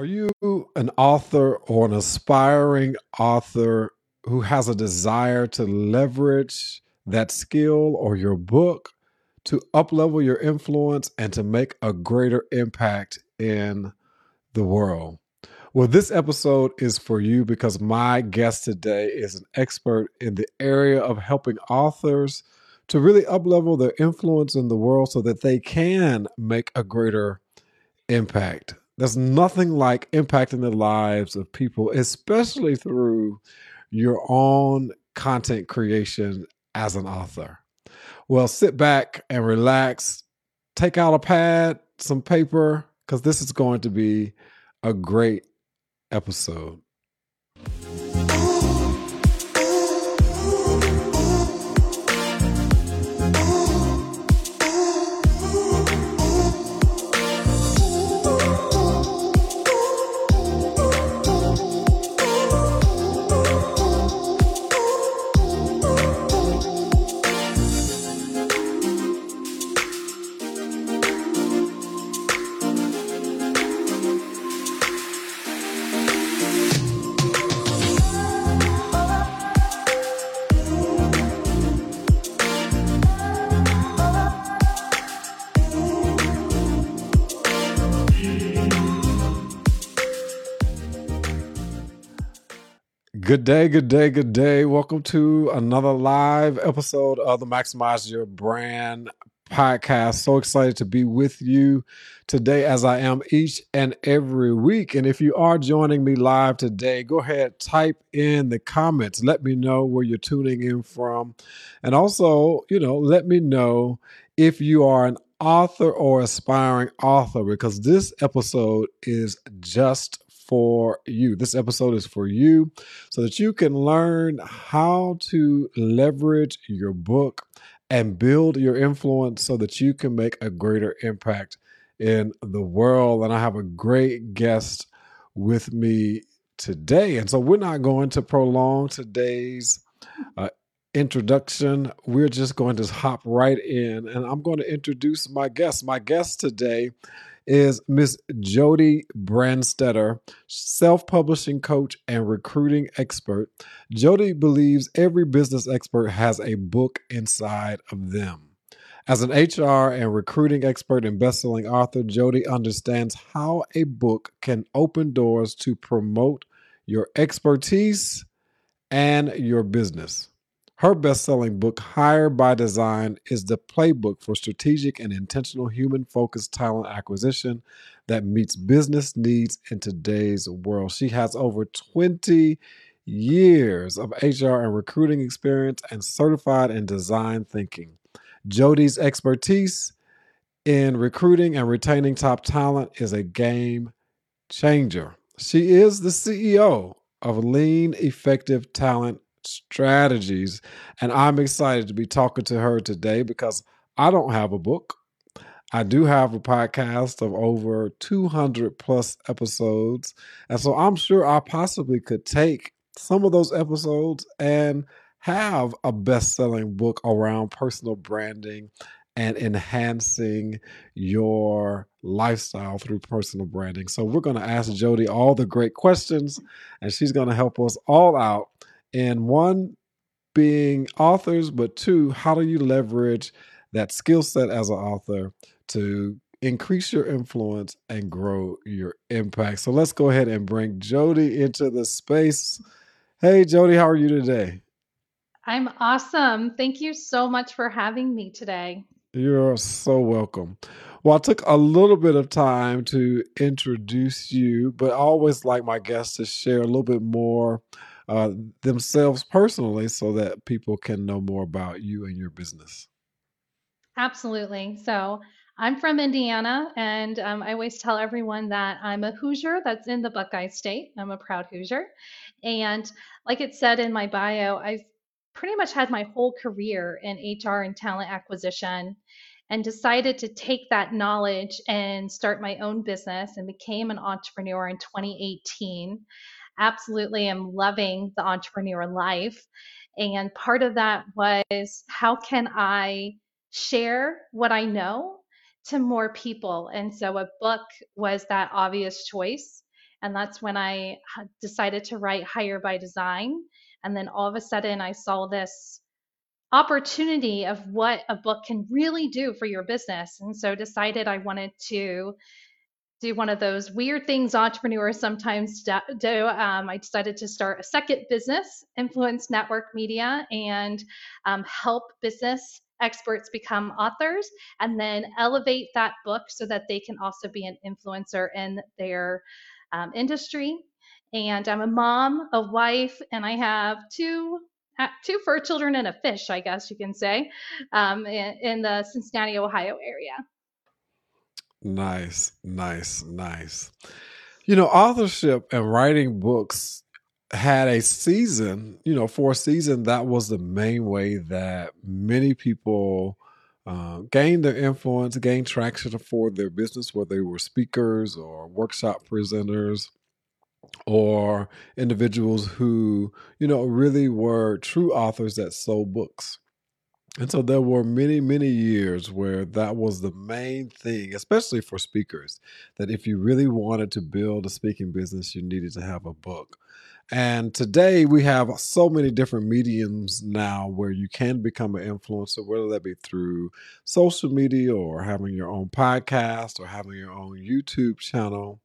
[0.00, 0.30] Are you
[0.76, 3.92] an author or an aspiring author
[4.24, 8.94] who has a desire to leverage that skill or your book
[9.44, 13.92] to uplevel your influence and to make a greater impact in
[14.54, 15.18] the world?
[15.74, 20.48] Well, this episode is for you because my guest today is an expert in the
[20.58, 22.42] area of helping authors
[22.88, 27.42] to really uplevel their influence in the world so that they can make a greater
[28.08, 28.76] impact.
[29.00, 33.40] There's nothing like impacting the lives of people, especially through
[33.90, 37.60] your own content creation as an author.
[38.28, 40.24] Well, sit back and relax,
[40.76, 44.34] take out a pad, some paper, because this is going to be
[44.82, 45.46] a great
[46.10, 46.82] episode.
[93.30, 94.64] Good day, good day, good day.
[94.64, 99.08] Welcome to another live episode of the Maximize Your Brand
[99.48, 100.14] podcast.
[100.14, 101.84] So excited to be with you
[102.26, 104.96] today as I am each and every week.
[104.96, 109.22] And if you are joining me live today, go ahead, type in the comments.
[109.22, 111.36] Let me know where you're tuning in from.
[111.84, 114.00] And also, you know, let me know
[114.36, 120.19] if you are an author or aspiring author because this episode is just
[120.50, 121.36] for you.
[121.36, 122.72] This episode is for you
[123.08, 127.46] so that you can learn how to leverage your book
[127.88, 131.56] and build your influence so that you can make a greater impact
[132.00, 133.22] in the world.
[133.22, 134.88] And I have a great guest
[135.36, 136.22] with me
[136.58, 137.18] today.
[137.18, 139.78] And so we're not going to prolong today's
[140.36, 140.48] uh,
[140.94, 141.92] introduction.
[142.06, 145.84] We're just going to hop right in and I'm going to introduce my guest.
[145.84, 146.90] My guest today
[147.50, 153.50] is Miss Jody Brandstetter, self publishing coach and recruiting expert.
[153.92, 158.50] Jody believes every business expert has a book inside of them.
[159.08, 164.64] As an HR and recruiting expert and best-selling author, Jody understands how a book can
[164.72, 166.44] open doors to promote
[166.86, 168.24] your expertise
[168.92, 170.29] and your business.
[170.80, 176.06] Her best selling book, Hire by Design, is the playbook for strategic and intentional human
[176.06, 177.62] focused talent acquisition
[178.06, 180.92] that meets business needs in today's world.
[180.92, 182.58] She has over 20
[183.04, 187.98] years of HR and recruiting experience and certified in design thinking.
[188.48, 189.92] Jody's expertise
[190.64, 193.92] in recruiting and retaining top talent is a game
[194.48, 195.14] changer.
[195.36, 200.60] She is the CEO of Lean Effective Talent strategies.
[201.00, 203.62] And I'm excited to be talking to her today because
[203.96, 204.96] I don't have a book.
[205.72, 210.14] I do have a podcast of over 200 plus episodes.
[210.48, 214.84] And so I'm sure I possibly could take some of those episodes and
[215.20, 218.70] have a best selling book around personal branding
[219.16, 220.58] and enhancing
[220.94, 223.86] your lifestyle through personal branding.
[223.88, 226.40] So we're going to ask Jody all the great questions
[226.80, 228.48] and she's going to help us all out
[228.92, 229.76] and one
[230.34, 233.32] being authors, but two, how do you leverage
[233.72, 235.32] that skill set as an author
[235.68, 239.60] to increase your influence and grow your impact?
[239.60, 242.62] So let's go ahead and bring Jody into the space.
[243.20, 244.62] Hey, Jody, how are you today?
[245.44, 246.54] I'm awesome.
[246.56, 248.84] Thank you so much for having me today.
[249.12, 250.56] You're so welcome.
[251.02, 255.64] Well, I took a little bit of time to introduce you, but I always like
[255.64, 257.62] my guests to share a little bit more
[258.10, 262.88] uh, themselves personally so that people can know more about you and your business.
[263.96, 264.80] Absolutely.
[264.84, 265.20] So
[265.56, 270.02] I'm from Indiana, and um, I always tell everyone that I'm a Hoosier that's in
[270.02, 270.90] the Buckeye State.
[270.98, 271.86] I'm a proud Hoosier.
[272.42, 272.90] And
[273.26, 274.82] like it said in my bio, I've
[275.32, 278.96] pretty much had my whole career in HR and talent acquisition
[279.50, 284.68] and decided to take that knowledge and start my own business and became an entrepreneur
[284.68, 286.00] in 2018
[286.60, 289.44] absolutely am loving the entrepreneur life.
[289.98, 293.14] And part of that was how can I
[293.50, 295.16] share what I know
[295.66, 296.70] to more people?
[296.72, 297.62] And so a book
[297.96, 299.62] was that obvious choice.
[300.02, 300.98] And that's when I
[301.42, 303.34] decided to write Hire by Design.
[303.84, 305.80] And then all of a sudden, I saw this
[306.52, 310.18] opportunity of what a book can really do for your business.
[310.20, 312.14] And so decided I wanted to
[313.00, 315.62] do one of those weird things entrepreneurs sometimes
[315.98, 316.26] do.
[316.26, 320.82] Um, I decided to start a second business, Influence Network Media, and
[321.24, 324.28] um, help business experts become authors
[324.60, 329.22] and then elevate that book so that they can also be an influencer in their
[329.72, 330.58] um, industry.
[331.12, 334.38] And I'm a mom, a wife, and I have two
[334.78, 337.30] uh, two fur children and a fish, I guess you can say,
[337.72, 340.12] um, in, in the Cincinnati, Ohio area.
[341.62, 343.70] Nice, nice, nice.
[344.46, 346.82] You know, authorship and writing books
[347.32, 352.34] had a season, you know, for a season, that was the main way that many
[352.34, 353.18] people
[353.66, 359.02] uh, gained their influence, gained traction for their business, whether they were speakers or workshop
[359.08, 359.88] presenters
[360.86, 366.38] or individuals who, you know, really were true authors that sold books.
[367.18, 371.76] And so there were many, many years where that was the main thing, especially for
[371.78, 372.40] speakers,
[372.78, 376.14] that if you really wanted to build a speaking business, you needed to have a
[376.14, 376.56] book.
[377.12, 382.46] And today we have so many different mediums now where you can become an influencer,
[382.46, 383.50] whether that be through
[383.84, 388.60] social media or having your own podcast or having your own YouTube channel.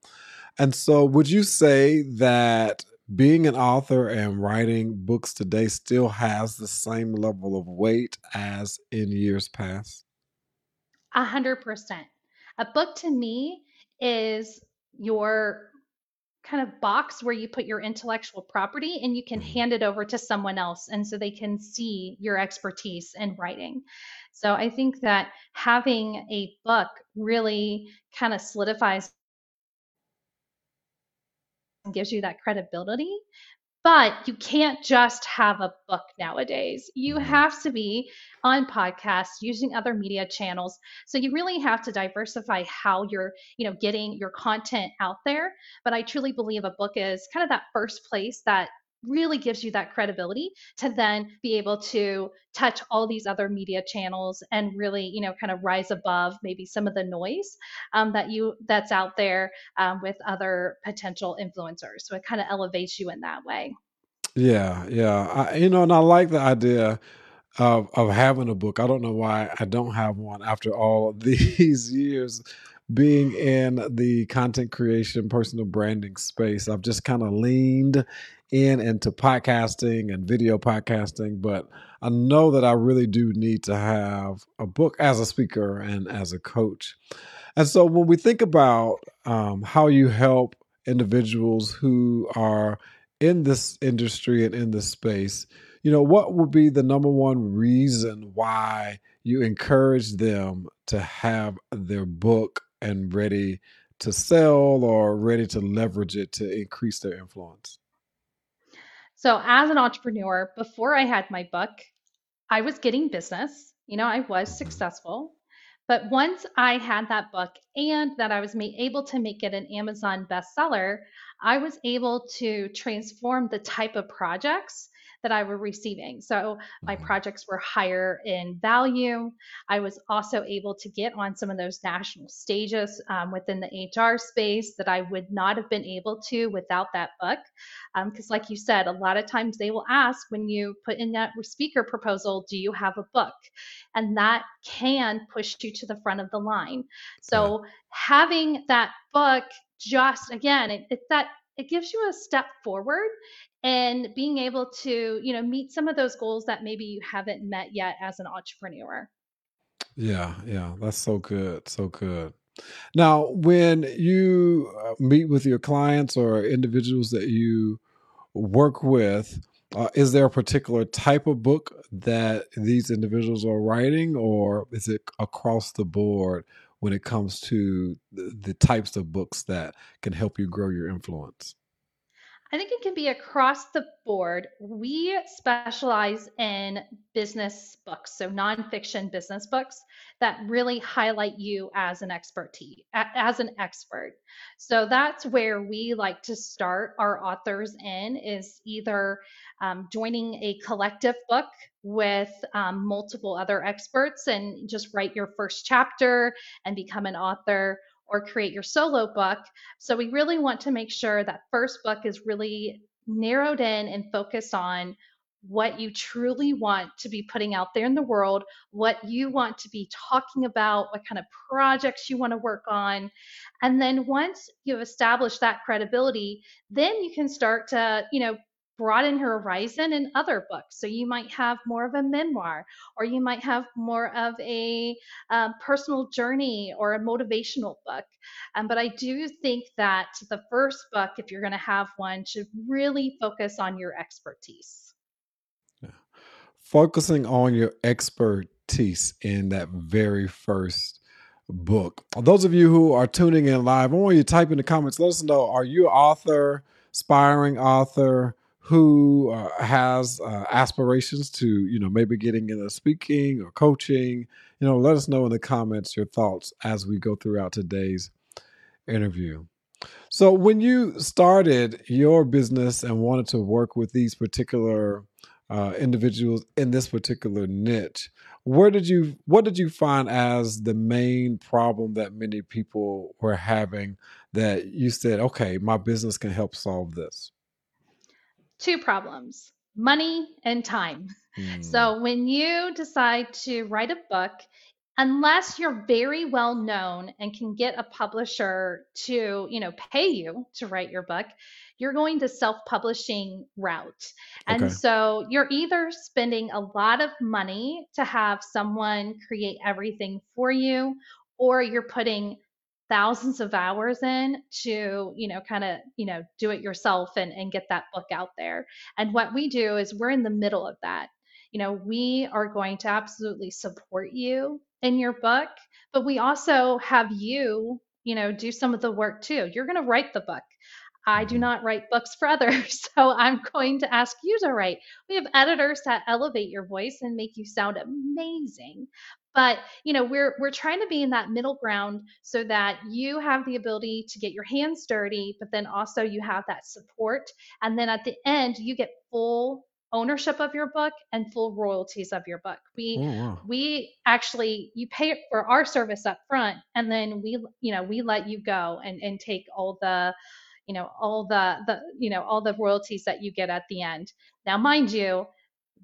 [0.59, 6.57] And so, would you say that being an author and writing books today still has
[6.57, 10.05] the same level of weight as in years past?
[11.13, 12.07] A hundred percent.
[12.57, 13.61] A book to me
[13.99, 14.59] is
[14.97, 15.71] your
[16.43, 19.53] kind of box where you put your intellectual property and you can mm-hmm.
[19.53, 23.81] hand it over to someone else and so they can see your expertise in writing.
[24.31, 29.11] So I think that having a book really kind of solidifies
[31.93, 33.13] gives you that credibility.
[33.83, 36.89] But you can't just have a book nowadays.
[36.95, 37.25] You mm-hmm.
[37.25, 38.09] have to be
[38.43, 40.79] on podcasts, using other media channels.
[41.05, 45.53] So you really have to diversify how you're, you know, getting your content out there.
[45.83, 48.69] But I truly believe a book is kind of that first place that
[49.07, 53.81] really gives you that credibility to then be able to touch all these other media
[53.85, 57.57] channels and really you know kind of rise above maybe some of the noise
[57.93, 61.99] um, that you that's out there um, with other potential influencers.
[61.99, 63.73] So it kind of elevates you in that way.
[64.35, 65.47] Yeah yeah.
[65.51, 66.99] I, you know and i like the idea
[67.57, 68.79] of of having a book.
[68.79, 72.41] I don't know why i don't have one after all these years
[72.93, 78.05] being in the content creation, personal branding space, I've just kind of leaned
[78.51, 81.67] in into podcasting and video podcasting, but
[82.01, 86.07] I know that I really do need to have a book as a speaker and
[86.07, 86.95] as a coach.
[87.55, 90.55] And so when we think about um, how you help
[90.85, 92.77] individuals who are
[93.19, 95.47] in this industry and in this space,
[95.81, 101.57] you know, what would be the number one reason why you encourage them to have
[101.71, 103.59] their book and ready
[103.99, 107.79] to sell or ready to leverage it to increase their influence?
[109.15, 111.71] So, as an entrepreneur, before I had my book,
[112.49, 113.73] I was getting business.
[113.87, 115.33] You know, I was successful.
[115.87, 119.67] But once I had that book and that I was able to make it an
[119.67, 120.99] Amazon bestseller,
[121.41, 124.89] I was able to transform the type of projects
[125.25, 126.21] that I were receiving.
[126.21, 127.03] So my mm-hmm.
[127.03, 129.31] projects were higher in value.
[129.67, 133.89] I was also able to get on some of those national stages um, within the
[133.89, 137.39] HR space that I would not have been able to without that book.
[138.05, 140.99] Because, um, like you said, a lot of times they will ask when you put
[140.99, 143.33] in that speaker proposal, do you have a book?
[143.95, 146.83] And that can push you to the front of the line.
[147.23, 147.71] So yeah.
[147.89, 149.45] having that book
[149.79, 153.09] just again, it, it's that it gives you a step forward
[153.65, 157.43] and being able to you know meet some of those goals that maybe you haven't
[157.43, 159.09] met yet as an entrepreneur.
[159.97, 162.33] Yeah yeah that's so good so good.
[162.95, 167.79] Now when you uh, meet with your clients or individuals that you
[168.33, 169.41] work with
[169.75, 174.87] uh, is there a particular type of book that these individuals are writing or is
[174.87, 176.45] it across the board
[176.79, 180.87] when it comes to the, the types of books that can help you grow your
[180.87, 181.55] influence
[182.55, 184.47] I think it can be across the board.
[184.61, 186.79] We specialize in
[187.13, 189.81] business books, so nonfiction business books
[190.21, 194.13] that really highlight you as an expertise, as an expert.
[194.55, 199.19] So that's where we like to start our authors in is either
[199.61, 201.49] um, joining a collective book
[201.83, 206.33] with um, multiple other experts and just write your first chapter
[206.63, 209.39] and become an author or create your solo book.
[209.79, 214.11] So we really want to make sure that first book is really narrowed in and
[214.11, 214.95] focused on
[215.47, 219.57] what you truly want to be putting out there in the world, what you want
[219.59, 223.11] to be talking about, what kind of projects you want to work on.
[223.61, 228.35] And then once you've established that credibility, then you can start to, you know,
[228.77, 230.79] broaden your horizon in other books.
[230.79, 232.65] So you might have more of a memoir,
[232.97, 234.95] or you might have more of a
[235.29, 238.05] um, personal journey or a motivational book.
[238.55, 242.25] Um, but I do think that the first book, if you're going to have one,
[242.25, 244.85] should really focus on your expertise
[246.65, 250.99] focusing on your expertise in that very first
[251.47, 252.03] book.
[252.19, 254.63] Those of you who are tuning in live, I want you to type in the
[254.63, 254.99] comments.
[254.99, 258.35] Let us know: Are you author, aspiring author?
[258.65, 264.27] Who uh, has uh, aspirations to, you know, maybe getting into speaking or coaching?
[264.59, 268.09] You know, let us know in the comments your thoughts as we go throughout today's
[268.87, 269.45] interview.
[270.09, 275.03] So, when you started your business and wanted to work with these particular
[275.49, 278.09] uh, individuals in this particular niche.
[278.43, 283.35] Where did you what did you find as the main problem that many people were
[283.35, 283.97] having
[284.33, 287.31] that you said, okay, my business can help solve this?
[288.59, 291.07] Two problems money and time.
[291.37, 291.63] Mm.
[291.63, 294.31] So, when you decide to write a book,
[294.97, 300.45] unless you're very well known and can get a publisher to you know pay you
[300.53, 301.25] to write your book
[301.77, 304.13] you're going to self-publishing route
[304.47, 304.73] and okay.
[304.73, 310.95] so you're either spending a lot of money to have someone create everything for you
[311.37, 312.37] or you're putting
[312.89, 317.31] thousands of hours in to you know kind of you know do it yourself and,
[317.31, 320.67] and get that book out there and what we do is we're in the middle
[320.67, 321.07] of that
[321.51, 325.49] you know we are going to absolutely support you in your book,
[325.93, 329.49] but we also have you, you know, do some of the work too.
[329.51, 330.43] You're going to write the book.
[331.07, 331.41] I do mm-hmm.
[331.41, 334.77] not write books for others, so I'm going to ask you to write.
[335.09, 338.87] We have editors that elevate your voice and make you sound amazing.
[339.35, 343.19] But, you know, we're we're trying to be in that middle ground so that you
[343.19, 347.29] have the ability to get your hands dirty, but then also you have that support
[347.61, 352.11] and then at the end you get full ownership of your book and full royalties
[352.11, 352.59] of your book.
[352.77, 353.41] We oh, wow.
[353.47, 358.01] we actually you pay for our service up front and then we you know we
[358.01, 360.13] let you go and and take all the
[360.67, 363.81] you know all the the you know all the royalties that you get at the
[363.81, 364.11] end.
[364.45, 365.27] Now mind you,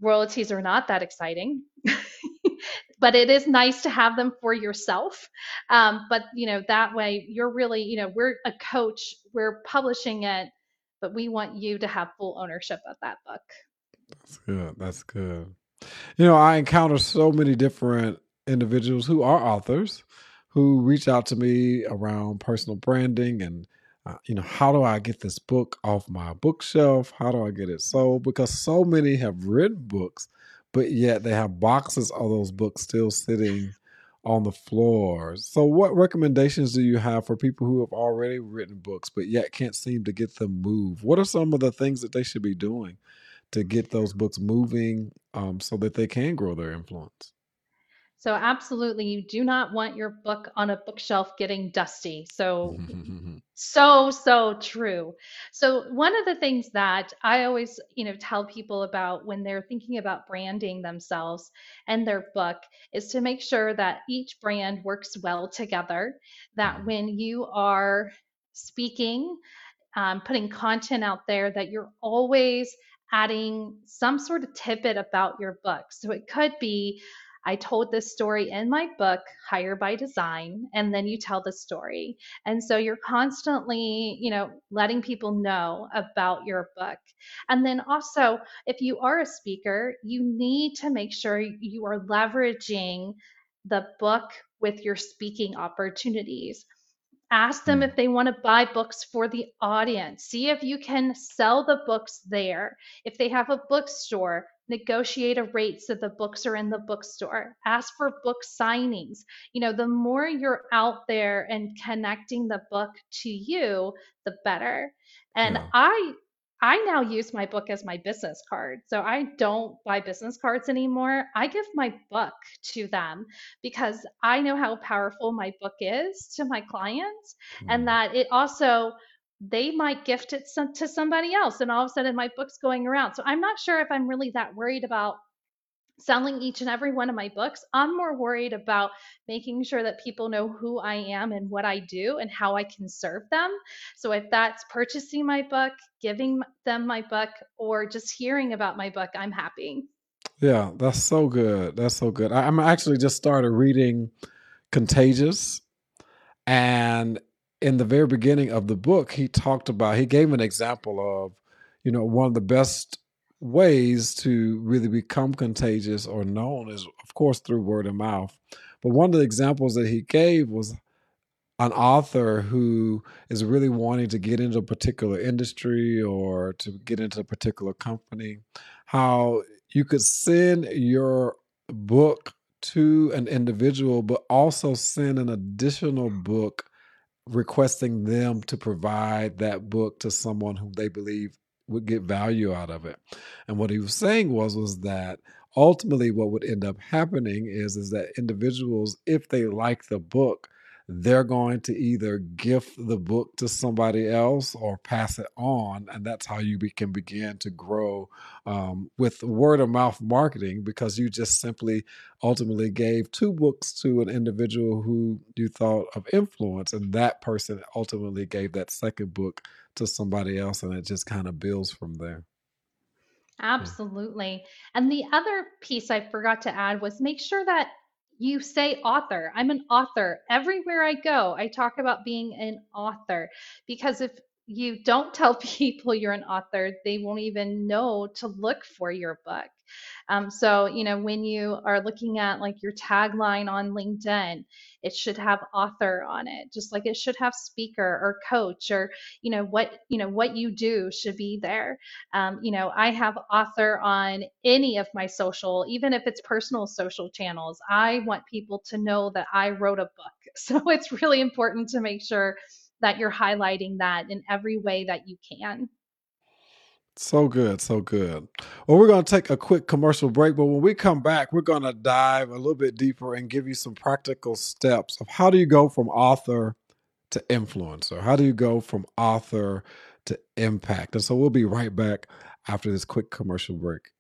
[0.02, 1.64] royalties are not that exciting.
[3.00, 5.30] but it is nice to have them for yourself.
[5.70, 10.24] Um, but you know that way you're really you know we're a coach, we're publishing
[10.24, 10.50] it,
[11.02, 13.42] but we want you to have full ownership of that book.
[14.10, 14.76] That's good.
[14.78, 15.56] That's good.
[16.18, 20.04] You know, I encounter so many different individuals who are authors
[20.50, 23.68] who reach out to me around personal branding and
[24.06, 27.52] uh, you know how do i get this book off my bookshelf how do i
[27.52, 30.28] get it sold because so many have written books
[30.74, 33.74] but yet they have boxes of those books still sitting
[34.24, 38.78] on the floor so what recommendations do you have for people who have already written
[38.78, 42.02] books but yet can't seem to get them moved what are some of the things
[42.02, 42.98] that they should be doing
[43.52, 47.34] to get those books moving um, so that they can grow their influence.
[48.22, 52.28] So, absolutely, you do not want your book on a bookshelf getting dusty.
[52.32, 52.78] So,
[53.56, 55.16] so, so true.
[55.52, 59.66] So, one of the things that I always, you know, tell people about when they're
[59.68, 61.50] thinking about branding themselves
[61.88, 62.58] and their book
[62.94, 66.20] is to make sure that each brand works well together.
[66.58, 66.86] That mm-hmm.
[66.86, 68.12] when you are
[68.54, 69.36] speaking,
[69.96, 72.72] um, putting content out there, that you're always
[73.12, 75.86] adding some sort of tidbit about your book.
[75.90, 77.02] So it could be,
[77.46, 81.52] I told this story in my book, Hire by Design, and then you tell the
[81.52, 82.18] story.
[82.46, 87.00] And so you're constantly, you know, letting people know about your book.
[87.50, 92.06] And then also, if you are a speaker, you need to make sure you are
[92.06, 93.14] leveraging
[93.66, 96.66] the book with your speaking opportunities.
[97.32, 97.84] Ask them hmm.
[97.84, 100.26] if they want to buy books for the audience.
[100.26, 102.78] See if you can sell the books there.
[103.06, 107.56] If they have a bookstore, negotiate a rate so the books are in the bookstore.
[107.66, 109.20] Ask for book signings.
[109.54, 112.90] You know, the more you're out there and connecting the book
[113.22, 113.94] to you,
[114.26, 114.92] the better.
[115.36, 115.68] And yeah.
[115.74, 116.14] I
[116.64, 118.82] I now use my book as my business card.
[118.86, 121.26] So I don't buy business cards anymore.
[121.36, 122.34] I give my book
[122.74, 123.26] to them
[123.64, 127.68] because I know how powerful my book is to my clients mm.
[127.70, 128.92] and that it also
[129.42, 132.60] they might gift it some, to somebody else and all of a sudden my book's
[132.60, 133.16] going around.
[133.16, 135.16] So I'm not sure if I'm really that worried about
[136.00, 137.64] selling each and every one of my books.
[137.74, 138.92] I'm more worried about
[139.28, 142.64] making sure that people know who I am and what I do and how I
[142.64, 143.52] can serve them.
[143.98, 148.90] So if that's purchasing my book, giving them my book, or just hearing about my
[148.90, 149.84] book, I'm happy.
[150.40, 151.76] Yeah, that's so good.
[151.78, 152.32] That's so good.
[152.32, 154.12] I, I'm actually just started reading
[154.72, 155.62] Contagious,
[156.48, 157.20] and
[157.62, 161.34] in the very beginning of the book, he talked about he gave an example of,
[161.84, 163.00] you know, one of the best
[163.40, 168.38] ways to really become contagious or known is, of course, through word of mouth.
[168.82, 170.76] But one of the examples that he gave was
[171.60, 177.00] an author who is really wanting to get into a particular industry or to get
[177.00, 178.40] into a particular company,
[178.86, 181.36] how you could send your
[181.68, 186.66] book to an individual, but also send an additional book
[187.36, 192.70] requesting them to provide that book to someone who they believe would get value out
[192.70, 192.98] of it.
[193.48, 195.20] And what he was saying was was that
[195.56, 200.48] ultimately what would end up happening is is that individuals if they like the book
[200.92, 206.06] they're going to either gift the book to somebody else or pass it on and
[206.06, 208.10] that's how you be, can begin to grow
[208.46, 211.84] um, with word of mouth marketing because you just simply
[212.24, 217.62] ultimately gave two books to an individual who you thought of influence and that person
[217.76, 219.42] ultimately gave that second book
[219.76, 222.24] to somebody else and it just kind of builds from there
[223.44, 224.44] Absolutely.
[224.76, 227.70] And the other piece I forgot to add was make sure that
[228.22, 229.32] you say author.
[229.36, 230.22] I'm an author.
[230.30, 233.30] Everywhere I go, I talk about being an author
[233.68, 234.12] because if
[234.48, 239.20] you don't tell people you're an author, they won't even know to look for your
[239.26, 239.50] book.
[240.10, 244.46] Um, so, you know, when you are looking at like your tagline on LinkedIn,
[244.84, 248.92] it should have author on it, just like it should have speaker or coach or,
[249.22, 251.78] you know, what, you know, what you do should be there.
[252.14, 256.68] Um, you know, I have author on any of my social, even if it's personal
[256.68, 257.60] social channels.
[257.70, 259.92] I want people to know that I wrote a book.
[260.34, 262.38] So it's really important to make sure
[262.82, 265.68] that you're highlighting that in every way that you can.
[266.98, 268.28] So good, so good.
[268.68, 271.42] Well, we're going to take a quick commercial break, but when we come back, we're
[271.42, 275.30] going to dive a little bit deeper and give you some practical steps of how
[275.30, 276.56] do you go from author
[277.12, 278.02] to influencer?
[278.02, 279.64] How do you go from author
[280.06, 280.96] to impact?
[280.96, 282.08] And so we'll be right back
[282.48, 283.92] after this quick commercial break.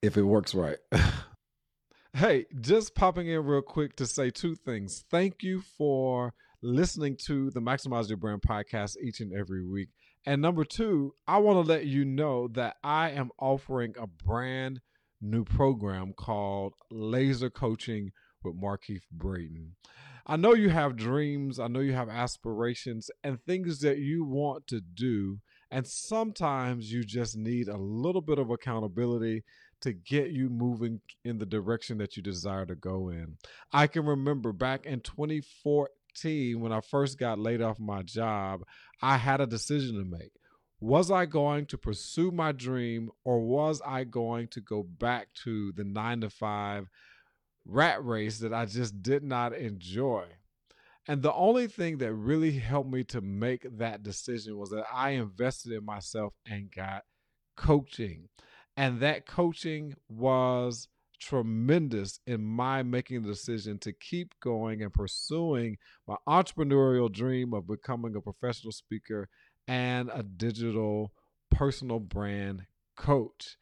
[0.00, 0.78] If it works right.
[2.14, 5.04] hey, just popping in real quick to say two things.
[5.10, 9.88] Thank you for listening to the Maximize Your Brand podcast each and every week.
[10.26, 14.80] And number two, I want to let you know that I am offering a brand
[15.22, 18.10] new program called Laser Coaching
[18.42, 19.76] with Markeith Braden.
[20.26, 24.66] I know you have dreams, I know you have aspirations and things that you want
[24.68, 25.40] to do.
[25.70, 29.44] And sometimes you just need a little bit of accountability
[29.80, 33.36] to get you moving in the direction that you desire to go in.
[33.72, 35.86] I can remember back in 2014
[36.24, 38.62] when I first got laid off my job,
[39.02, 40.32] I had a decision to make.
[40.80, 45.72] Was I going to pursue my dream or was I going to go back to
[45.72, 46.88] the nine to five
[47.66, 50.24] rat race that I just did not enjoy?
[51.06, 55.10] And the only thing that really helped me to make that decision was that I
[55.10, 57.02] invested in myself and got
[57.56, 58.28] coaching.
[58.76, 60.88] And that coaching was
[61.20, 65.76] tremendous in my making the decision to keep going and pursuing
[66.08, 69.28] my entrepreneurial dream of becoming a professional speaker
[69.68, 71.12] and a digital
[71.50, 72.62] personal brand
[72.96, 73.56] coach.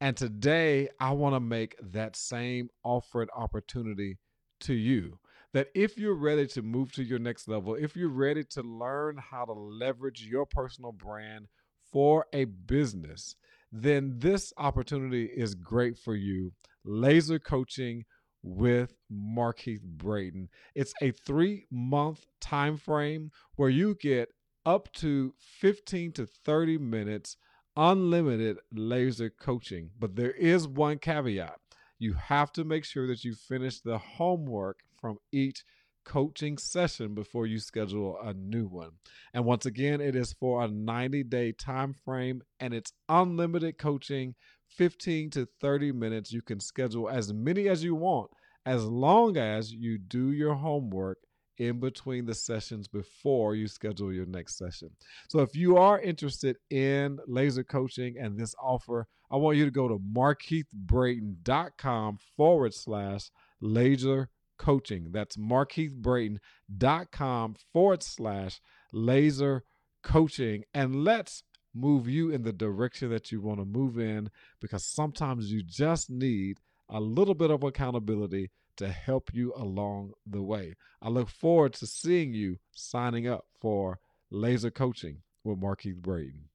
[0.00, 4.18] And today, I want to make that same offer offered opportunity
[4.60, 5.18] to you.
[5.52, 9.18] That if you're ready to move to your next level, if you're ready to learn
[9.18, 11.46] how to leverage your personal brand
[11.92, 13.36] for a business,
[13.70, 16.52] then this opportunity is great for you
[16.84, 18.04] laser coaching
[18.42, 20.48] with Markeith Braden.
[20.74, 24.30] It's a three month time frame where you get
[24.66, 27.36] up to 15 to 30 minutes
[27.76, 29.90] unlimited laser coaching.
[29.98, 31.58] But there is one caveat
[32.02, 35.64] you have to make sure that you finish the homework from each
[36.04, 38.90] coaching session before you schedule a new one.
[39.32, 44.34] And once again, it is for a 90 day time frame and it's unlimited coaching
[44.76, 46.32] 15 to 30 minutes.
[46.32, 48.30] You can schedule as many as you want
[48.64, 51.18] as long as you do your homework
[51.58, 54.90] in between the sessions before you schedule your next session.
[55.28, 59.70] So if you are interested in laser coaching and this offer, I want you to
[59.70, 63.30] go to markeithbraden.com forward slash
[63.60, 65.12] laser coaching.
[65.12, 68.60] That's markeithbraden.com forward slash
[68.92, 69.62] laser
[70.02, 70.64] coaching.
[70.74, 74.30] And let's move you in the direction that you want to move in
[74.60, 76.58] because sometimes you just need
[76.88, 80.74] a little bit of accountability to help you along the way.
[81.00, 83.98] I look forward to seeing you signing up for
[84.30, 86.48] laser coaching with Markeith Braden.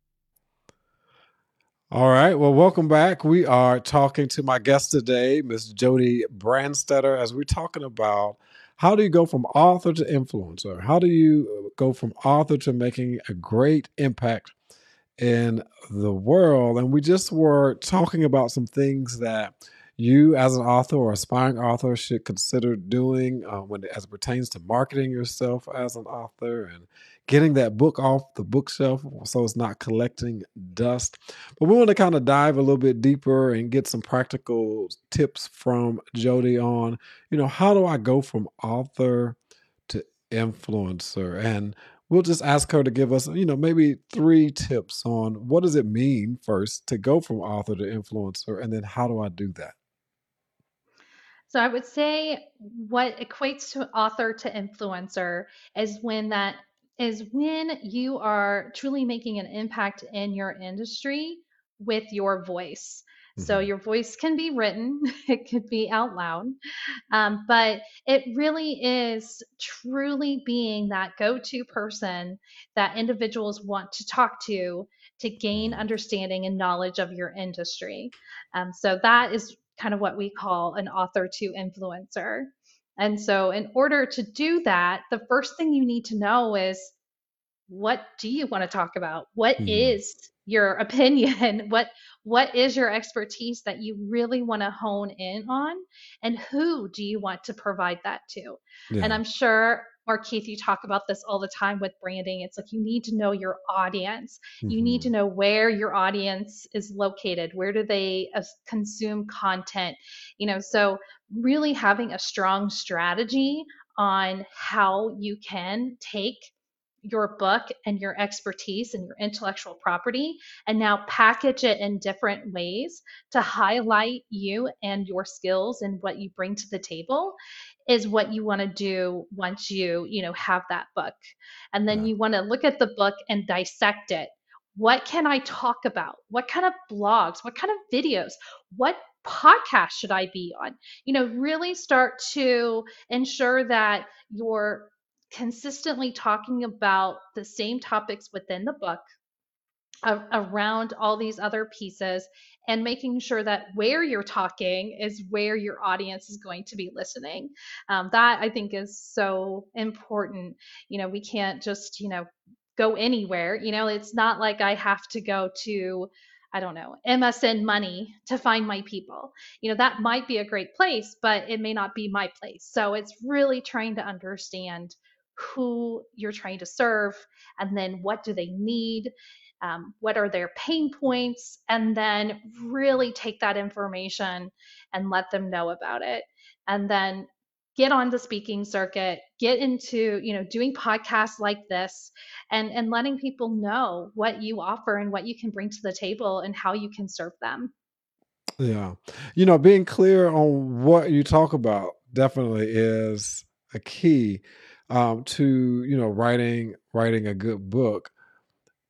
[1.90, 2.36] All right.
[2.36, 3.24] Well, welcome back.
[3.24, 8.36] We are talking to my guest today, Miss Jody Brandstetter, as we're talking about
[8.76, 10.82] how do you go from author to influencer?
[10.82, 14.52] How do you go from author to making a great impact
[15.20, 16.78] in the world?
[16.78, 19.54] And we just were talking about some things that
[19.98, 24.48] you as an author or aspiring author should consider doing uh, when as it pertains
[24.48, 26.86] to marketing yourself as an author and
[27.26, 30.44] getting that book off the bookshelf so it's not collecting
[30.76, 31.18] dust
[31.60, 34.88] but we want to kind of dive a little bit deeper and get some practical
[35.10, 36.98] tips from jody on
[37.32, 39.36] you know how do i go from author
[39.88, 41.76] to influencer and
[42.10, 45.76] we'll just ask her to give us you know maybe three tips on what does
[45.76, 49.52] it mean first to go from author to influencer and then how do i do
[49.54, 49.74] that
[51.50, 55.46] so I would say what equates to author to influencer
[55.78, 56.56] is when that
[57.00, 61.38] is when you are truly making an impact in your industry
[61.80, 63.04] with your voice.
[63.38, 63.62] So Mhm.
[63.62, 66.48] your voice can be written, it could be out loud,
[67.12, 72.40] um, but it really is truly being that go to person
[72.76, 74.88] that individuals want to talk to
[75.20, 75.74] to gain Mhm.
[75.74, 78.12] understanding and knowledge of your industry.
[78.54, 82.46] Um, so that is kind of what we call an author to influencer.
[83.00, 86.80] And so, in order to do that, the first thing you need to know is
[87.70, 89.28] what do you want to talk about?
[89.36, 89.68] What Mhm.
[89.68, 90.16] is
[90.48, 91.70] your opinion?
[91.70, 91.90] What
[92.24, 95.78] what is your expertise that you really want to hone in on?
[96.24, 98.58] And who do you want to provide that to?
[99.04, 102.42] And I'm sure Markeith, you talk about this all the time with branding.
[102.42, 104.40] It's like you need to know your audience.
[104.70, 105.14] You need to Mhm.
[105.14, 107.52] know where your audience is located.
[107.54, 108.32] Where do they
[108.68, 109.98] consume content?
[110.40, 110.98] You know, so
[111.42, 113.66] really having a strong strategy
[113.98, 116.38] on how you can take
[117.10, 122.54] your book and your expertise and your intellectual property and now package it in different
[122.54, 127.36] ways to highlight you and your skills and what you bring to the table
[127.88, 131.14] is what you want to do once you you know have that book.
[131.74, 132.06] And then Yeah.
[132.06, 134.30] you want to look at the book and dissect it.
[134.76, 136.16] What can i talk about?
[136.30, 137.44] What kind of blogs?
[137.44, 138.32] What kind of videos?
[138.76, 140.76] What podcast should i be on?
[141.06, 144.90] You know really start to ensure that your
[145.32, 149.00] consistently talking about the same topics within the book
[150.06, 152.28] around all these other pieces
[152.68, 156.92] and making sure that where you're talking is where your audience is going to be
[156.94, 157.50] listening
[157.90, 160.56] um, that i think is so important
[160.88, 162.26] you know we can't just you know
[162.78, 166.08] go anywhere you know it's not like i have to go to
[166.54, 169.34] I don't know, MSN money to find my people.
[169.62, 172.68] You know, that might be a great place, but it may not be my place.
[172.72, 174.96] So it's really trying to understand
[175.38, 177.16] who you're trying to serve
[177.60, 179.12] and then what do they need
[179.62, 184.52] um, what are their pain points and then really take that information
[184.94, 186.24] and let them know about it.
[186.68, 187.28] And then
[187.76, 192.12] get on the speaking circuit get into you know doing podcasts like this
[192.52, 195.94] and and letting people know what you offer and what you can bring to the
[195.94, 197.72] table and how you can serve them.
[198.58, 198.96] Yeah.
[199.36, 204.42] You know, being clear on what you talk about definitely is a key
[204.90, 208.10] um, to, you know, writing writing a good book.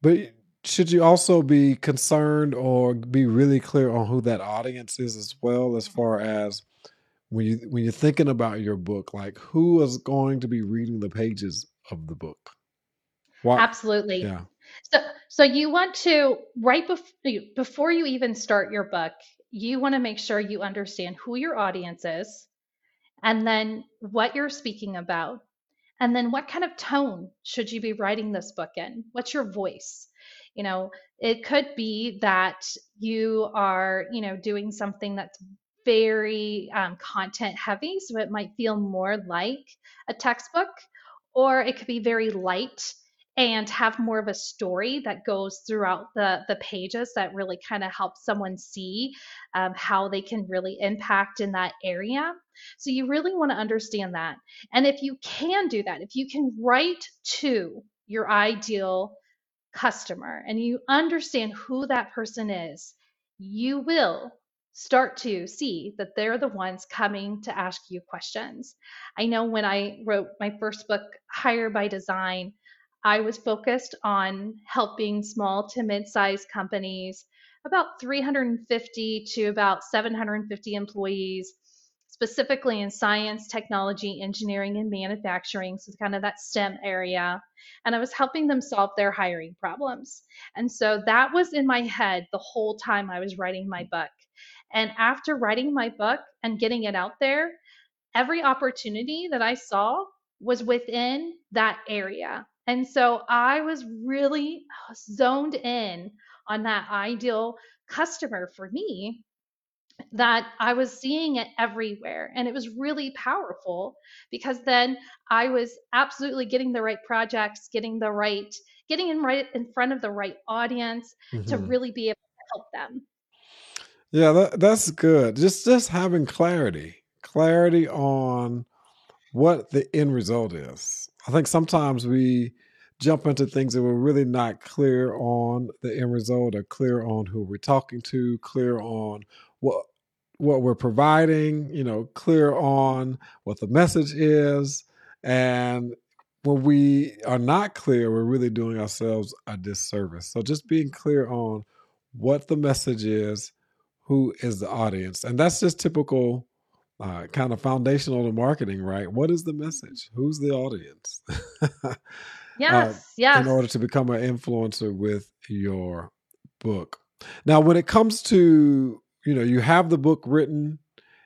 [0.02, 0.34] But
[0.64, 5.36] should you also be concerned or be really clear on who that audience is as
[5.42, 6.62] well as far as
[7.30, 11.00] when you when you're thinking about your book, like who is going to be reading
[11.00, 12.38] the pages of the book?
[13.44, 14.42] What absolutely yeah.
[14.92, 17.06] so so you want to right before
[17.56, 19.14] before you even start your book
[19.52, 22.48] you want to make sure you understand who your audience is
[23.24, 25.42] and then what you're speaking about
[26.00, 29.04] and then what kind of tone should you be writing this book in?
[29.12, 30.08] What's your voice?
[30.56, 32.66] You know it could be that
[33.00, 35.38] you are you know doing something that's
[35.86, 39.66] very um, content heavy so it might feel more like
[40.10, 40.68] a textbook
[41.34, 42.94] or it could be very light
[43.38, 47.84] and have more of a story that goes throughout the the pages that really kind
[47.84, 49.14] of helps someone see
[49.56, 52.34] um, how they can really impact in that area.
[52.80, 54.38] So you really want to understand that.
[54.74, 57.06] And if you can do that if you can write
[57.42, 59.14] to your ideal
[59.76, 62.94] customer and you understand who that person is
[63.40, 64.32] you will
[64.74, 68.76] start to see that they're the ones coming to ask you questions.
[69.18, 72.54] I know when i wrote my first book hire by design
[73.04, 77.26] I was focused on helping small to mid sized companies,
[77.66, 81.54] about 350 to about 750 employees,
[82.08, 85.78] specifically in science, technology, engineering, and manufacturing.
[85.78, 87.42] So, kind of that STEM area.
[87.86, 90.24] And I was helping them solve their hiring problems.
[90.56, 94.10] And so that was in my head the whole time I was writing my book.
[94.74, 97.52] And after writing my book and getting it out there,
[98.16, 100.04] every opportunity that I saw
[100.40, 102.46] was within that area.
[102.68, 106.12] And so I was really zoned in
[106.48, 107.56] on that ideal
[107.90, 109.24] customer for me
[110.12, 112.32] that I was seeing it everywhere.
[112.36, 113.96] And it was really powerful
[114.32, 114.98] because then
[115.30, 118.54] I was absolutely getting the right projects, getting the right,
[118.90, 121.46] getting in right in front of the right audience mm-hmm.
[121.46, 123.02] to really be able to help them.
[124.12, 125.36] Yeah, that, that's good.
[125.36, 128.66] Just just having clarity, clarity on
[129.34, 131.07] what the end result is.
[131.28, 132.54] I think sometimes we
[133.00, 137.26] jump into things that we're really not clear on the end result or clear on
[137.26, 139.24] who we're talking to, clear on
[139.60, 139.86] what
[140.40, 144.84] what we're providing, you know, clear on what the message is.
[145.24, 145.96] And
[146.44, 150.28] when we are not clear, we're really doing ourselves a disservice.
[150.28, 151.64] So just being clear on
[152.14, 153.52] what the message is,
[154.02, 155.24] who is the audience.
[155.24, 156.48] And that's just typical
[157.00, 159.12] uh, kind of foundational to marketing, right?
[159.12, 160.10] What is the message?
[160.14, 161.22] Who's the audience?
[162.60, 163.46] yes, uh, yes.
[163.46, 166.12] In order to become an influencer with your
[166.60, 167.00] book.
[167.46, 170.80] Now, when it comes to, you know, you have the book written,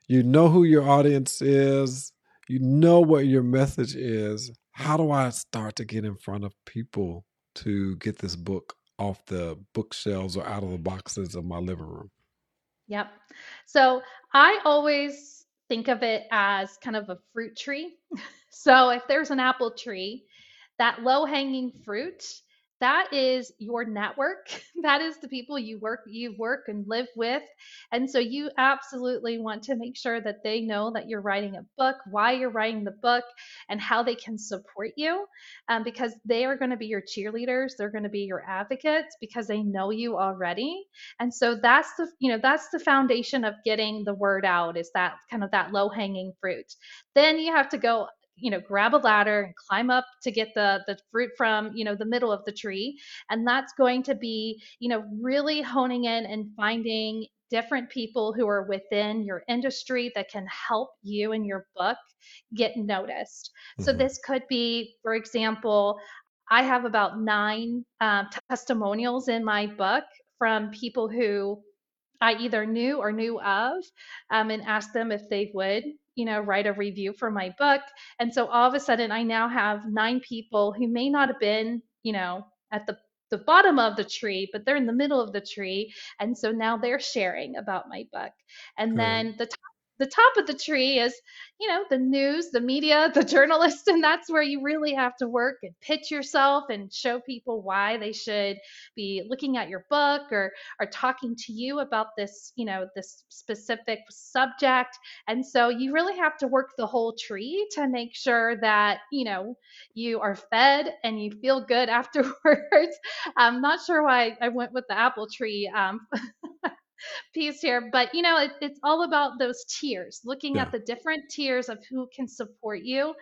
[0.07, 2.12] you know who your audience is,
[2.47, 4.51] you know what your message is.
[4.71, 9.25] How do I start to get in front of people to get this book off
[9.25, 12.12] the bookshelves or out of the boxes of my living room?
[12.88, 13.07] Yep.
[13.65, 14.01] So
[14.34, 15.40] I always
[15.71, 17.95] think of it as kind of a fruit tree.
[18.49, 20.25] so if there's an apple tree,
[20.77, 22.21] that low hanging fruit
[22.81, 24.49] that is your network.
[24.83, 27.43] That is the people you work you work and live with.
[27.91, 31.65] And so you absolutely want to make sure that they know that you're writing a
[31.77, 33.23] book why you're writing the book
[33.69, 35.25] and how they can support you
[35.69, 37.73] um, because they are going to be your cheerleaders.
[37.77, 40.83] They're going to be your advocates because they know you already.
[41.19, 44.89] And so that's the you know that's the foundation of getting the word out is
[44.95, 46.73] that kind of that low hanging fruit.
[47.15, 48.07] Then you have to go
[48.41, 51.86] you know grab a ladder and climb up to get the the fruit from you
[51.86, 52.99] know the middle of the tree
[53.30, 58.47] and that's going to be you know really honing in and finding different people who
[58.47, 61.97] are within your industry that can help you and your book
[62.56, 63.84] get noticed mm-hmm.
[63.84, 65.97] so this could be for example
[66.49, 70.04] i have about nine um, testimonials in my book
[70.38, 71.62] from people who
[72.21, 73.84] I either knew or knew of
[74.30, 75.84] um, and asked them if they would
[76.21, 77.81] you know, write a review for my book.
[78.19, 81.39] And so all of a sudden, I now have nine people who may not have
[81.39, 82.95] been, you know, at the
[83.31, 85.91] the bottom of the tree, but they're in the middle of the tree.
[86.19, 88.34] And so now they're sharing about my book.
[88.77, 89.70] And then the top
[90.01, 91.13] the top of the tree is,
[91.59, 95.27] you know, the news, the media, the journalists, and that's where you really have to
[95.27, 98.57] work and pitch yourself and show people why they should
[98.95, 103.23] be looking at your book or are talking to you about this, you know, this
[103.29, 104.97] specific subject.
[105.27, 109.23] And so you really have to work the whole tree to make sure that, you
[109.25, 109.55] know,
[109.93, 112.97] you are fed and you feel good afterwards.
[113.37, 115.71] I'm not sure why I went with the apple tree.
[115.73, 116.07] Um,
[117.33, 120.63] piece here but you know it, it's all about those tiers looking yeah.
[120.63, 123.13] at the different tiers of who can support you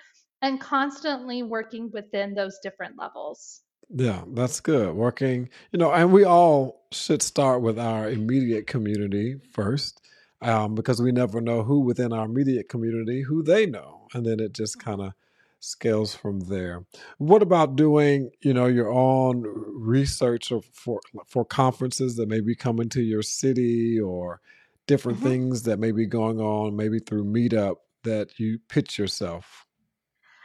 [0.42, 6.24] and constantly working within those different levels yeah that's good working you know and we
[6.24, 10.02] all should start with our immediate community first
[10.42, 14.40] um, because we never know who within our immediate community who they know and then
[14.40, 15.14] it just kind of
[15.60, 16.86] scales from there.
[17.18, 22.90] What about doing, you know, your own research for for conferences that may be coming
[22.90, 24.42] to your city or
[24.88, 25.28] different mm-hmm.
[25.28, 29.66] things that may be going on, maybe through Meetup that you pitch yourself?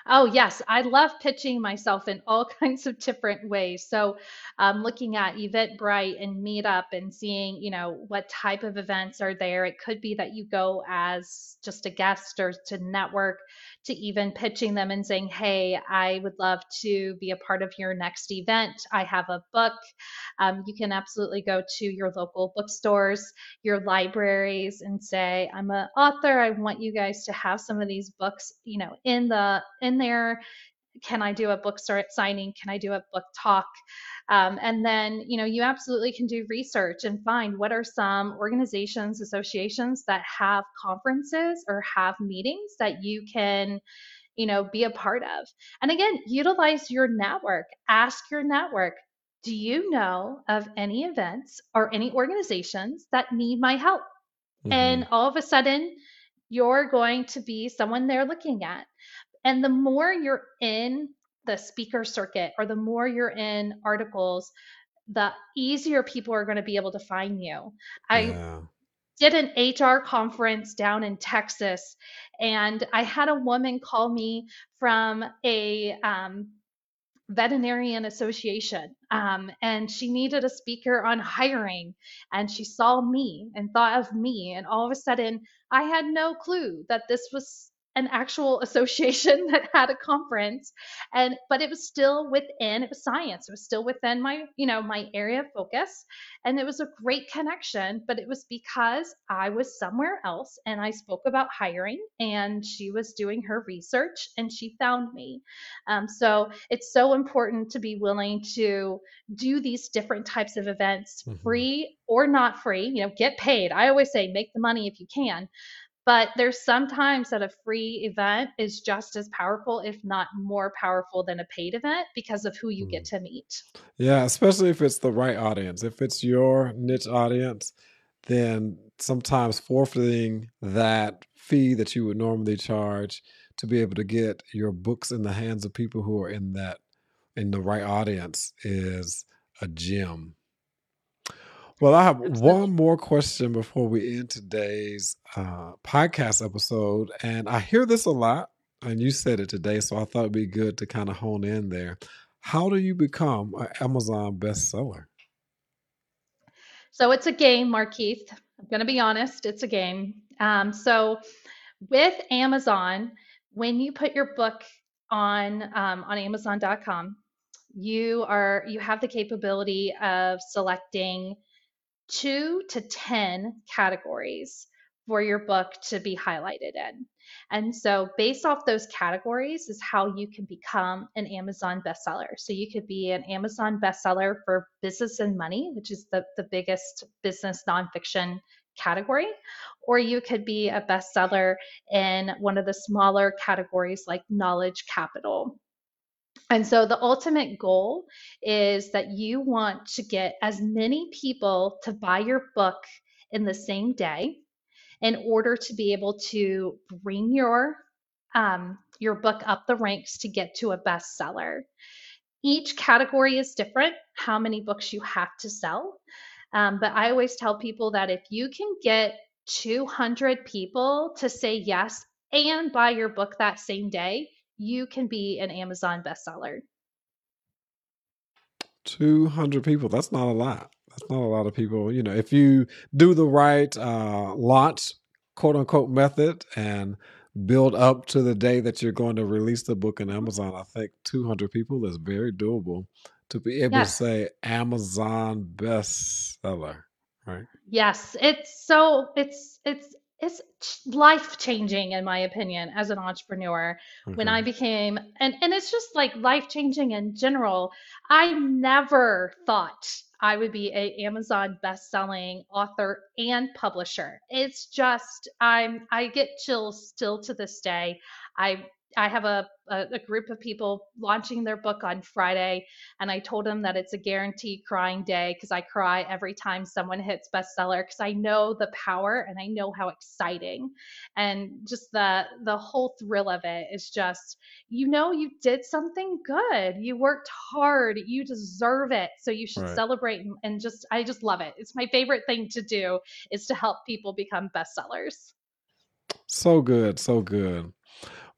[0.07, 0.61] Oh, yes.
[0.69, 3.87] I love pitching myself in all kinds of different ways.
[3.89, 4.19] So,
[4.59, 9.35] um, looking at Eventbrite and Meetup and seeing, you know, what type of events are
[9.35, 9.65] there.
[9.65, 13.39] It could be that you go as just a guest or to network
[13.85, 17.73] to even pitching them and saying, Hey, I would love to be a part of
[17.79, 18.75] your next event.
[18.93, 19.75] I have a book.
[20.39, 25.89] Um, you can absolutely go to your local bookstores, your libraries, and say, I'm an
[25.97, 26.41] author.
[26.41, 29.99] I want you guys to have some of these books, you know, in the in
[29.99, 30.41] there
[31.03, 31.79] can I do a book
[32.11, 32.55] signing?
[32.61, 33.67] Can I do a book talk?
[34.29, 38.37] Um, and then, you know, you absolutely can do research and find what are some
[38.39, 43.81] organizations, associations that have conferences or have meetings that you can
[44.37, 45.47] you know, be a part of.
[45.81, 47.67] And again, utilize your network.
[47.89, 48.95] Ask your network,
[49.45, 54.03] do you know of any events or any organizations that need my help?
[54.65, 54.73] Mm-hmm.
[54.73, 55.97] And all of a sudden,
[56.49, 58.87] you're going to be someone they're looking at.
[59.45, 61.11] And the more you're in
[61.47, 64.51] the speaker circuit or the more you're in articles,
[65.09, 67.73] the easier people are going to be able to find you.
[68.09, 68.61] I yeah.
[69.21, 71.97] did an HR conference down in Texas,
[72.41, 74.47] and I had a woman call me
[74.79, 76.49] from a um,
[77.31, 81.95] veterinarian association um, and she needed a speaker on hiring
[82.33, 86.05] and she saw me and thought of me and all of a sudden i had
[86.05, 90.73] no clue that this was an actual association that had a conference
[91.15, 94.67] and but it was still within it was science it was still within my you
[94.67, 96.05] know my area of focus
[96.45, 100.81] and it was a great connection but it was because i was somewhere else and
[100.81, 105.43] i spoke about hiring and she was doing her research and she found me.
[105.87, 109.01] Um, so it's so important to be willing to
[109.35, 111.43] do these different types of events mm-hmm.
[111.43, 113.73] free or not free you know get paid.
[113.73, 115.49] I always say make the money if you can
[116.07, 121.25] but there's sometimes that a free event is just as powerful, if not more powerful
[121.25, 123.11] than a paid event because of who you get mm.
[123.11, 123.63] to meet.
[123.97, 125.83] Yeah, especially if it's the right audience.
[125.83, 127.73] If it's your niche audience,
[128.27, 133.23] then sometimes forfeiting that fee that you would normally charge
[133.57, 136.53] to be able to get your books in the hands of people who are in
[136.55, 136.79] that
[137.37, 139.25] in the right audience is
[139.61, 140.35] a gem.
[141.81, 147.11] Well, I have one more question before we end today's uh, podcast episode.
[147.21, 150.33] And I hear this a lot, and you said it today, so I thought it'd
[150.33, 151.99] be good to kind of hone in there.
[152.41, 155.07] How do you become an Amazon bestseller?
[156.93, 158.31] So it's a game, Markeith.
[158.61, 160.15] I'm going to be honest, it's a game.
[160.39, 161.19] Um, so
[161.91, 163.13] with Amazon,
[163.53, 164.63] when you put your book
[165.11, 167.17] on um, on Amazon.com,
[167.75, 171.35] you are you have the capability of selecting
[172.09, 174.67] two to 10 categories
[175.07, 177.07] for your book to be highlighted in.
[177.51, 182.29] And so, based off those categories, is how you can become an Amazon bestseller.
[182.37, 186.47] So, you could be an Amazon bestseller for business and money, which is the, the
[186.51, 188.39] biggest business nonfiction
[188.79, 189.29] category,
[189.87, 191.55] or you could be a bestseller
[191.91, 195.59] in one of the smaller categories like knowledge capital
[196.51, 198.05] and so the ultimate goal
[198.43, 202.77] is that you want to get as many people to buy your book
[203.33, 204.37] in the same day
[205.01, 207.77] in order to be able to bring your
[208.35, 211.63] um, your book up the ranks to get to a bestseller.
[212.43, 216.01] Each category is different, how many books you have to sell.
[216.53, 221.57] Um, but I always tell people that if you can get 200 people to say
[221.57, 226.61] yes and buy your book that same day, you can be an Amazon bestseller.
[228.85, 229.89] 200 people.
[229.89, 230.71] That's not a lot.
[230.89, 231.93] That's not a lot of people.
[231.93, 234.93] You know, if you do the right uh, launch,
[235.35, 236.97] quote unquote, method and
[237.47, 240.63] build up to the day that you're going to release the book in Amazon, I
[240.63, 242.87] think 200 people is very doable
[243.31, 243.99] to be able yes.
[243.99, 246.83] to say Amazon bestseller,
[247.27, 247.45] right?
[247.67, 250.41] Yes, it's so it's it's it's
[250.87, 253.79] life changing in my opinion as an entrepreneur.
[254.07, 254.17] Mm-hmm.
[254.17, 257.73] when i became and and it's just like life changing in general
[258.11, 259.87] i never thought
[260.21, 264.21] i would be a amazon best selling author and publisher.
[264.31, 268.01] It's just i'm i get chills still to this day.
[268.37, 272.67] I I have a, a, a, group of people launching their book on Friday,
[273.01, 276.65] and I told them that it's a guaranteed crying day because I cry every time
[276.65, 280.71] someone hits bestseller because I know the power and I know how exciting,
[281.17, 286.19] and just the the whole thrill of it is just you know you did something
[286.25, 289.75] good, you worked hard, you deserve it, so you should right.
[289.75, 291.55] celebrate and, and just I just love it.
[291.57, 295.33] It's my favorite thing to do is to help people become bestsellers.
[296.27, 297.73] So good, so good.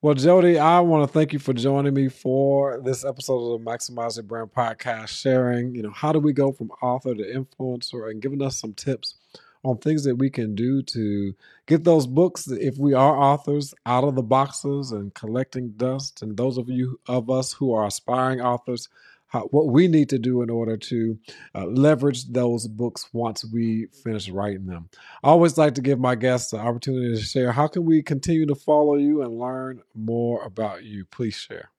[0.07, 3.69] Well, Jody, I want to thank you for joining me for this episode of the
[3.69, 8.09] Maximize Your Brand podcast, sharing, you know, how do we go from author to influencer
[8.09, 9.17] and giving us some tips
[9.65, 11.35] on things that we can do to
[11.67, 16.23] get those books, if we are authors, out of the boxes and collecting dust.
[16.23, 18.89] And those of you of us who are aspiring authors,
[19.37, 21.19] how, what we need to do in order to
[21.55, 24.89] uh, leverage those books once we finish writing them.
[25.23, 27.53] I always like to give my guests the opportunity to share.
[27.53, 31.05] How can we continue to follow you and learn more about you?
[31.05, 31.71] Please share.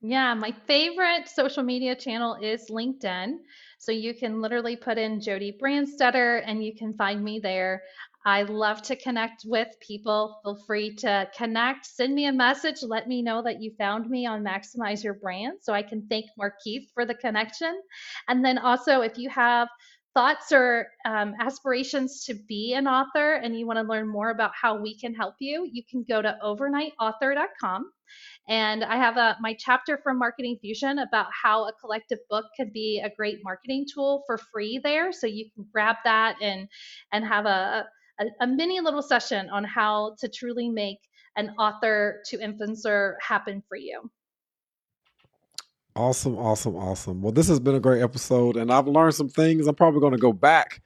[0.00, 3.38] Yeah, my favorite social media channel is LinkedIn.
[3.78, 7.82] So you can literally put in Jody Brandstetter and you can find me there.
[8.26, 10.40] I love to connect with people.
[10.42, 14.24] Feel free to connect, send me a message, let me know that you found me
[14.24, 17.80] on Maximize Your Brand so I can thank Markeith for the connection.
[18.28, 19.68] And then also, if you have
[20.14, 24.52] thoughts or um, aspirations to be an author and you want to learn more about
[24.54, 27.90] how we can help you, you can go to overnightauthor.com.
[28.48, 32.72] And I have a my chapter from Marketing Fusion about how a collective book could
[32.72, 35.12] be a great marketing tool for free there.
[35.12, 36.68] So you can grab that and
[37.12, 37.86] and have a,
[38.20, 40.98] a, a mini little session on how to truly make
[41.36, 44.10] an author to influencer happen for you.
[45.96, 47.22] Awesome, awesome, awesome.
[47.22, 49.66] Well, this has been a great episode, and I've learned some things.
[49.66, 50.82] I'm probably going to go back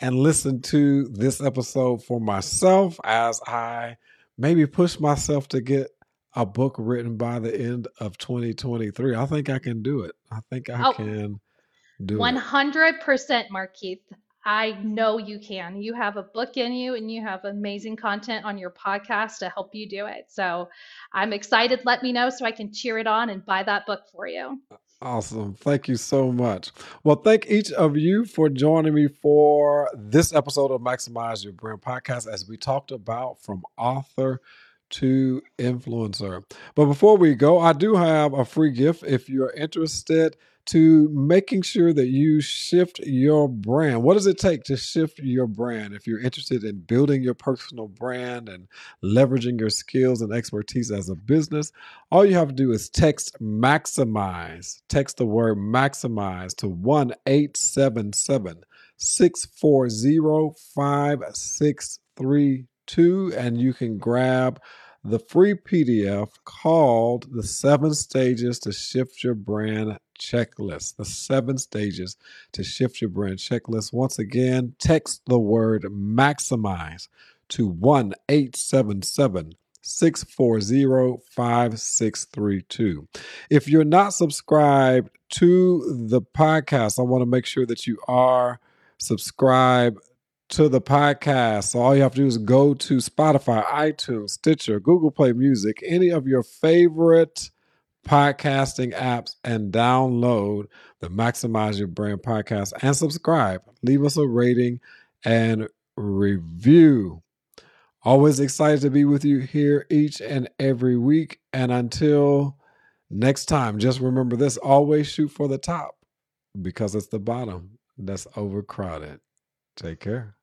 [0.00, 3.96] and listen to this episode for myself as I
[4.38, 5.88] maybe push myself to get
[6.34, 9.14] a book written by the end of 2023.
[9.14, 10.12] I think I can do it.
[10.30, 11.40] I think I oh, can
[12.04, 12.36] do 100%,
[12.88, 13.02] it.
[13.04, 14.00] 100% Markeith.
[14.44, 15.80] I know you can.
[15.80, 19.48] You have a book in you and you have amazing content on your podcast to
[19.48, 20.26] help you do it.
[20.28, 20.68] So
[21.12, 21.80] I'm excited.
[21.84, 24.60] Let me know so I can cheer it on and buy that book for you.
[25.00, 25.54] Awesome.
[25.54, 26.72] Thank you so much.
[27.02, 31.80] Well, thank each of you for joining me for this episode of Maximize Your Brand
[31.80, 34.40] podcast as we talked about from author
[34.90, 36.44] to influencer.
[36.74, 40.36] But before we go, I do have a free gift if you're interested
[40.66, 44.02] to making sure that you shift your brand.
[44.02, 45.94] What does it take to shift your brand?
[45.94, 48.68] If you're interested in building your personal brand and
[49.02, 51.70] leveraging your skills and expertise as a business,
[52.10, 54.80] all you have to do is text maximize.
[54.88, 58.64] Text the word maximize to 1 877
[58.96, 64.60] 640 5632, and you can grab
[65.04, 70.96] the free PDF called The Seven Stages to Shift Your Brand Checklist.
[70.96, 72.16] The seven stages
[72.52, 73.92] to shift your brand checklist.
[73.92, 77.08] Once again, text the word maximize
[77.48, 83.08] to 1 877 640 5632.
[83.50, 88.60] If you're not subscribed to the podcast, I want to make sure that you are
[88.98, 89.98] subscribed
[90.54, 91.64] to the podcast.
[91.64, 95.82] So all you have to do is go to Spotify, iTunes, Stitcher, Google Play Music,
[95.84, 97.50] any of your favorite
[98.06, 100.66] podcasting apps and download
[101.00, 103.62] the Maximize Your Brand podcast and subscribe.
[103.82, 104.78] Leave us a rating
[105.24, 107.24] and review.
[108.04, 111.40] Always excited to be with you here each and every week.
[111.52, 112.58] And until
[113.10, 115.96] next time, just remember this always shoot for the top
[116.62, 119.18] because it's the bottom that's overcrowded.
[119.74, 120.36] Take care.